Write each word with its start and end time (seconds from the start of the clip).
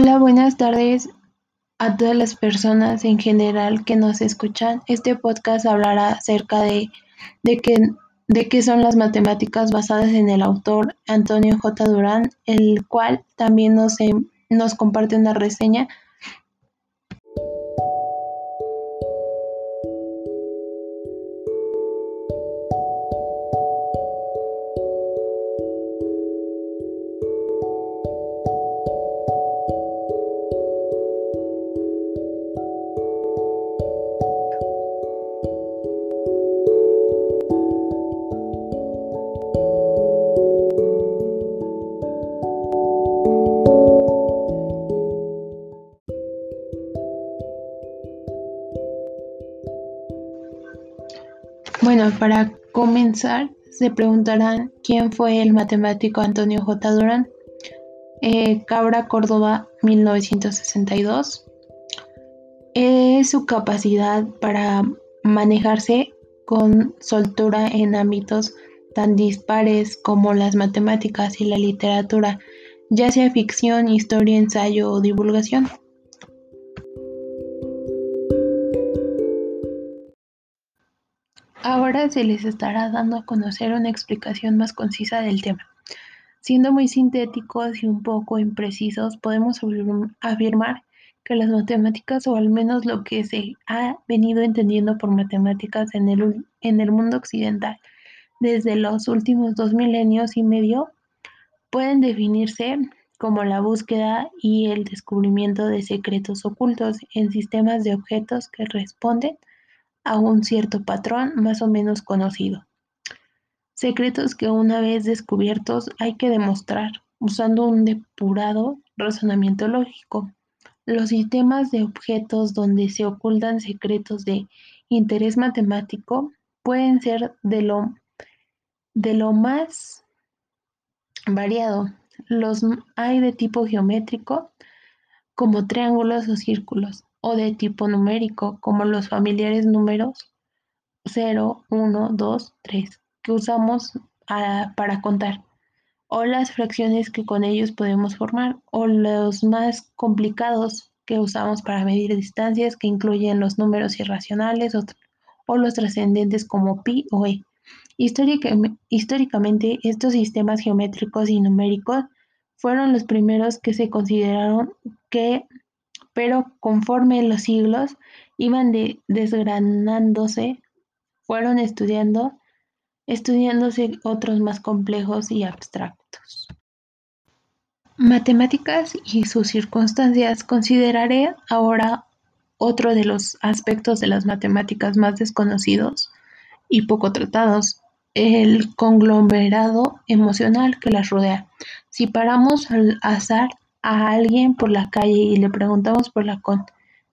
Hola, 0.00 0.18
buenas 0.18 0.56
tardes 0.56 1.08
a 1.80 1.96
todas 1.96 2.14
las 2.14 2.36
personas 2.36 3.04
en 3.04 3.18
general 3.18 3.84
que 3.84 3.96
nos 3.96 4.20
escuchan. 4.20 4.80
Este 4.86 5.16
podcast 5.16 5.66
hablará 5.66 6.10
acerca 6.10 6.60
de, 6.60 6.92
de, 7.42 7.56
qué, 7.56 7.78
de 8.28 8.48
qué 8.48 8.62
son 8.62 8.80
las 8.80 8.94
matemáticas 8.94 9.72
basadas 9.72 10.10
en 10.10 10.28
el 10.28 10.42
autor 10.42 10.94
Antonio 11.08 11.58
J. 11.58 11.84
Durán, 11.86 12.30
el 12.46 12.86
cual 12.86 13.24
también 13.34 13.74
nos, 13.74 13.96
nos 14.48 14.76
comparte 14.76 15.16
una 15.16 15.34
reseña 15.34 15.88
Bueno, 51.88 52.12
para 52.18 52.52
comenzar, 52.72 53.48
se 53.70 53.90
preguntarán 53.90 54.70
quién 54.84 55.10
fue 55.10 55.40
el 55.40 55.54
matemático 55.54 56.20
Antonio 56.20 56.60
J. 56.62 56.90
Durán. 56.90 57.30
Eh, 58.20 58.62
Cabra, 58.66 59.08
Córdoba, 59.08 59.70
1962. 59.80 61.46
Es 62.74 63.30
su 63.30 63.46
capacidad 63.46 64.26
para 64.38 64.82
manejarse 65.22 66.12
con 66.44 66.94
soltura 67.00 67.68
en 67.68 67.94
ámbitos 67.94 68.54
tan 68.94 69.16
dispares 69.16 69.96
como 69.96 70.34
las 70.34 70.56
matemáticas 70.56 71.40
y 71.40 71.46
la 71.46 71.56
literatura, 71.56 72.38
ya 72.90 73.10
sea 73.10 73.30
ficción, 73.30 73.88
historia, 73.88 74.36
ensayo 74.36 74.90
o 74.90 75.00
divulgación. 75.00 75.70
Ahora 81.62 82.08
se 82.08 82.24
les 82.24 82.44
estará 82.44 82.90
dando 82.90 83.16
a 83.16 83.24
conocer 83.24 83.72
una 83.72 83.90
explicación 83.90 84.56
más 84.56 84.72
concisa 84.72 85.20
del 85.20 85.42
tema. 85.42 85.66
Siendo 86.40 86.72
muy 86.72 86.88
sintéticos 86.88 87.82
y 87.82 87.86
un 87.86 88.02
poco 88.02 88.38
imprecisos, 88.38 89.16
podemos 89.16 89.60
afirmar 90.20 90.82
que 91.24 91.34
las 91.34 91.48
matemáticas, 91.50 92.26
o 92.26 92.36
al 92.36 92.48
menos 92.48 92.86
lo 92.86 93.04
que 93.04 93.24
se 93.24 93.54
ha 93.66 93.96
venido 94.08 94.40
entendiendo 94.42 94.96
por 94.96 95.10
matemáticas 95.10 95.94
en 95.94 96.08
el, 96.08 96.46
en 96.60 96.80
el 96.80 96.90
mundo 96.90 97.16
occidental 97.16 97.78
desde 98.40 98.76
los 98.76 99.08
últimos 99.08 99.54
dos 99.54 99.74
milenios 99.74 100.36
y 100.36 100.42
medio, 100.42 100.90
pueden 101.70 102.00
definirse 102.00 102.78
como 103.18 103.42
la 103.44 103.60
búsqueda 103.60 104.30
y 104.40 104.70
el 104.70 104.84
descubrimiento 104.84 105.66
de 105.66 105.82
secretos 105.82 106.44
ocultos 106.44 106.98
en 107.14 107.32
sistemas 107.32 107.82
de 107.82 107.94
objetos 107.94 108.48
que 108.48 108.64
responden 108.64 109.36
a 110.08 110.18
un 110.18 110.42
cierto 110.42 110.82
patrón 110.82 111.32
más 111.36 111.60
o 111.60 111.68
menos 111.68 112.02
conocido. 112.02 112.66
Secretos 113.74 114.34
que 114.34 114.50
una 114.50 114.80
vez 114.80 115.04
descubiertos 115.04 115.90
hay 115.98 116.16
que 116.16 116.30
demostrar 116.30 116.90
usando 117.20 117.66
un 117.66 117.84
depurado 117.84 118.78
razonamiento 118.96 119.68
lógico. 119.68 120.32
Los 120.86 121.10
sistemas 121.10 121.70
de 121.70 121.82
objetos 121.82 122.54
donde 122.54 122.88
se 122.88 123.04
ocultan 123.04 123.60
secretos 123.60 124.24
de 124.24 124.48
interés 124.88 125.36
matemático 125.36 126.32
pueden 126.62 127.00
ser 127.00 127.34
de 127.42 127.62
lo, 127.62 127.94
de 128.94 129.14
lo 129.14 129.32
más 129.32 130.04
variado. 131.26 131.90
Los 132.26 132.62
hay 132.96 133.20
de 133.20 133.32
tipo 133.32 133.66
geométrico, 133.66 134.50
como 135.34 135.66
triángulos 135.66 136.28
o 136.28 136.36
círculos, 136.36 137.04
o 137.20 137.36
de 137.36 137.54
tipo 137.54 137.88
numérico, 137.88 138.58
como 138.60 138.84
los 138.84 139.08
familiares 139.08 139.66
números 139.66 140.32
0, 141.04 141.64
1, 141.70 142.10
2, 142.12 142.54
3, 142.62 143.00
que 143.22 143.32
usamos 143.32 143.92
ah, 144.28 144.72
para 144.76 145.00
contar, 145.00 145.42
o 146.08 146.24
las 146.24 146.52
fracciones 146.52 147.10
que 147.10 147.24
con 147.24 147.44
ellos 147.44 147.72
podemos 147.72 148.16
formar, 148.16 148.56
o 148.70 148.86
los 148.86 149.44
más 149.44 149.90
complicados 149.96 150.90
que 151.04 151.18
usamos 151.18 151.62
para 151.62 151.84
medir 151.84 152.14
distancias, 152.14 152.76
que 152.76 152.86
incluyen 152.86 153.40
los 153.40 153.58
números 153.58 153.98
irracionales 153.98 154.74
o, 154.74 154.84
o 155.46 155.56
los 155.56 155.74
trascendentes 155.74 156.44
como 156.44 156.82
pi 156.82 157.06
o 157.10 157.26
e. 157.26 157.42
históricamente, 157.96 159.78
estos 159.82 160.12
sistemas 160.12 160.60
geométricos 160.60 161.28
y 161.30 161.40
numéricos 161.40 162.04
fueron 162.56 162.92
los 162.92 163.04
primeros 163.04 163.58
que 163.58 163.72
se 163.72 163.88
consideraron 163.88 164.72
que 165.10 165.46
pero 166.18 166.50
conforme 166.58 167.22
los 167.22 167.42
siglos 167.42 167.96
iban 168.38 168.72
desgranándose, 169.06 170.60
fueron 171.22 171.60
estudiando, 171.60 172.32
estudiándose 173.06 174.00
otros 174.02 174.40
más 174.40 174.58
complejos 174.58 175.30
y 175.30 175.44
abstractos. 175.44 176.48
Matemáticas 177.96 178.94
y 179.04 179.26
sus 179.26 179.46
circunstancias. 179.46 180.42
Consideraré 180.42 181.36
ahora 181.48 182.06
otro 182.56 182.96
de 182.96 183.04
los 183.04 183.38
aspectos 183.40 184.00
de 184.00 184.08
las 184.08 184.26
matemáticas 184.26 184.96
más 184.96 185.20
desconocidos 185.20 186.10
y 186.68 186.88
poco 186.88 187.12
tratados, 187.12 187.80
el 188.14 188.74
conglomerado 188.74 190.00
emocional 190.08 190.80
que 190.80 190.90
las 190.90 191.10
rodea. 191.10 191.46
Si 191.90 192.08
paramos 192.08 192.72
al 192.72 192.98
azar 193.02 193.50
a 193.82 194.10
alguien 194.10 194.54
por 194.54 194.70
la 194.70 194.90
calle 194.90 195.12
y 195.12 195.36
le 195.36 195.50
preguntamos 195.50 196.10
por 196.10 196.24
la 196.24 196.40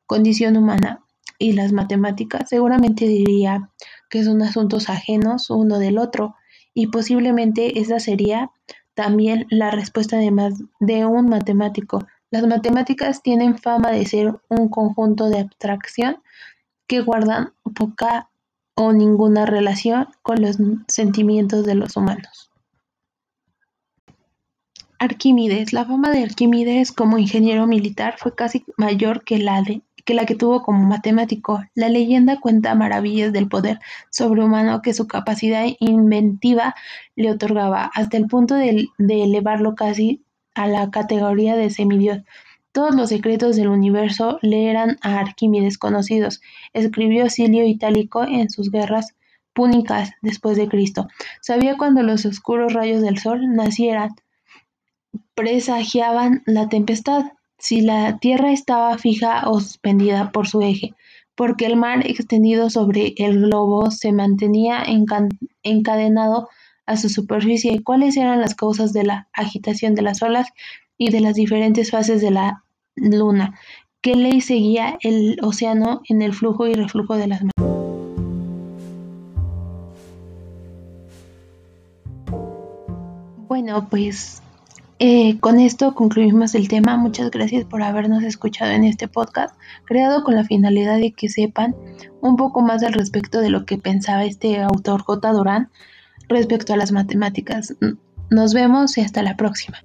condición 0.05 0.57
humana 0.57 1.03
y 1.37 1.53
las 1.53 1.71
matemáticas, 1.71 2.49
seguramente 2.49 3.07
diría 3.07 3.69
que 4.09 4.23
son 4.23 4.41
asuntos 4.41 4.89
ajenos 4.89 5.49
uno 5.49 5.79
del 5.79 5.97
otro 5.97 6.35
y 6.73 6.87
posiblemente 6.87 7.79
esa 7.79 7.99
sería 7.99 8.51
también 8.93 9.45
la 9.49 9.71
respuesta 9.71 10.17
de, 10.17 10.31
de 10.79 11.05
un 11.05 11.29
matemático. 11.29 12.05
Las 12.31 12.45
matemáticas 12.47 13.21
tienen 13.21 13.57
fama 13.57 13.91
de 13.91 14.05
ser 14.05 14.35
un 14.49 14.69
conjunto 14.69 15.29
de 15.29 15.39
abstracción 15.39 16.17
que 16.87 17.01
guardan 17.01 17.53
poca 17.75 18.29
o 18.75 18.93
ninguna 18.93 19.45
relación 19.45 20.07
con 20.21 20.41
los 20.41 20.57
sentimientos 20.87 21.65
de 21.65 21.75
los 21.75 21.95
humanos. 21.97 22.51
Arquímedes. 25.05 25.73
La 25.73 25.85
fama 25.85 26.11
de 26.11 26.23
Arquímedes 26.23 26.91
como 26.91 27.17
ingeniero 27.17 27.67
militar 27.67 28.15
fue 28.17 28.35
casi 28.35 28.65
mayor 28.77 29.23
que 29.23 29.37
la, 29.37 29.63
que 30.03 30.13
la 30.13 30.25
que 30.25 30.35
tuvo 30.35 30.63
como 30.63 30.83
matemático. 30.83 31.63
La 31.73 31.89
leyenda 31.89 32.39
cuenta 32.39 32.75
maravillas 32.75 33.31
del 33.31 33.47
poder 33.47 33.79
sobrehumano 34.09 34.81
que 34.81 34.93
su 34.93 35.07
capacidad 35.07 35.65
inventiva 35.79 36.75
le 37.15 37.31
otorgaba, 37.31 37.89
hasta 37.93 38.17
el 38.17 38.27
punto 38.27 38.55
de, 38.55 38.87
de 38.97 39.23
elevarlo 39.23 39.75
casi 39.75 40.23
a 40.53 40.67
la 40.67 40.89
categoría 40.91 41.55
de 41.55 41.69
semidios. 41.69 42.21
Todos 42.71 42.93
los 42.93 43.09
secretos 43.09 43.55
del 43.55 43.69
universo 43.69 44.37
le 44.41 44.69
eran 44.69 44.97
a 45.01 45.19
Arquímedes 45.19 45.77
conocidos. 45.77 46.41
Escribió 46.73 47.29
Silio 47.29 47.65
Itálico 47.65 48.23
en 48.23 48.49
sus 48.49 48.69
guerras 48.69 49.15
púnicas 49.53 50.11
después 50.21 50.57
de 50.57 50.67
Cristo. 50.67 51.07
Sabía 51.41 51.77
cuando 51.77 52.03
los 52.03 52.25
oscuros 52.25 52.73
rayos 52.73 53.01
del 53.01 53.17
sol 53.17 53.55
nacieran 53.55 54.11
presagiaban 55.35 56.43
la 56.45 56.69
tempestad, 56.69 57.25
si 57.57 57.81
la 57.81 58.17
tierra 58.19 58.51
estaba 58.51 58.97
fija 58.97 59.49
o 59.49 59.59
suspendida 59.59 60.31
por 60.31 60.47
su 60.47 60.61
eje, 60.61 60.93
porque 61.35 61.65
el 61.65 61.75
mar 61.75 62.05
extendido 62.05 62.69
sobre 62.69 63.13
el 63.17 63.41
globo 63.41 63.91
se 63.91 64.11
mantenía 64.11 64.83
encadenado 65.63 66.49
a 66.85 66.97
su 66.97 67.09
superficie, 67.09 67.83
cuáles 67.83 68.17
eran 68.17 68.41
las 68.41 68.55
causas 68.55 68.93
de 68.93 69.03
la 69.03 69.27
agitación 69.33 69.95
de 69.95 70.03
las 70.03 70.21
olas 70.21 70.47
y 70.97 71.11
de 71.11 71.19
las 71.19 71.35
diferentes 71.35 71.91
fases 71.91 72.21
de 72.21 72.31
la 72.31 72.63
luna, 72.95 73.59
qué 74.01 74.15
ley 74.15 74.39
seguía 74.39 74.97
el 75.01 75.37
océano 75.41 76.01
en 76.07 76.21
el 76.21 76.33
flujo 76.33 76.67
y 76.67 76.73
reflujo 76.73 77.15
de 77.15 77.27
las. 77.27 77.41
Bueno, 83.47 83.87
pues 83.89 84.43
eh, 84.99 85.39
con 85.39 85.59
esto 85.59 85.93
concluimos 85.93 86.55
el 86.55 86.67
tema. 86.67 86.95
Muchas 86.95 87.29
gracias 87.31 87.65
por 87.65 87.83
habernos 87.83 88.23
escuchado 88.23 88.71
en 88.71 88.83
este 88.83 89.07
podcast, 89.07 89.55
creado 89.83 90.23
con 90.23 90.35
la 90.35 90.45
finalidad 90.45 90.97
de 90.97 91.11
que 91.11 91.29
sepan 91.29 91.75
un 92.21 92.37
poco 92.37 92.61
más 92.61 92.83
al 92.83 92.93
respecto 92.93 93.41
de 93.41 93.49
lo 93.49 93.65
que 93.65 93.77
pensaba 93.77 94.23
este 94.23 94.61
autor 94.61 95.01
J. 95.01 95.33
Durán 95.33 95.69
respecto 96.29 96.73
a 96.73 96.77
las 96.77 96.91
matemáticas. 96.91 97.75
Nos 98.29 98.53
vemos 98.53 98.97
y 98.97 99.01
hasta 99.01 99.21
la 99.21 99.35
próxima. 99.35 99.83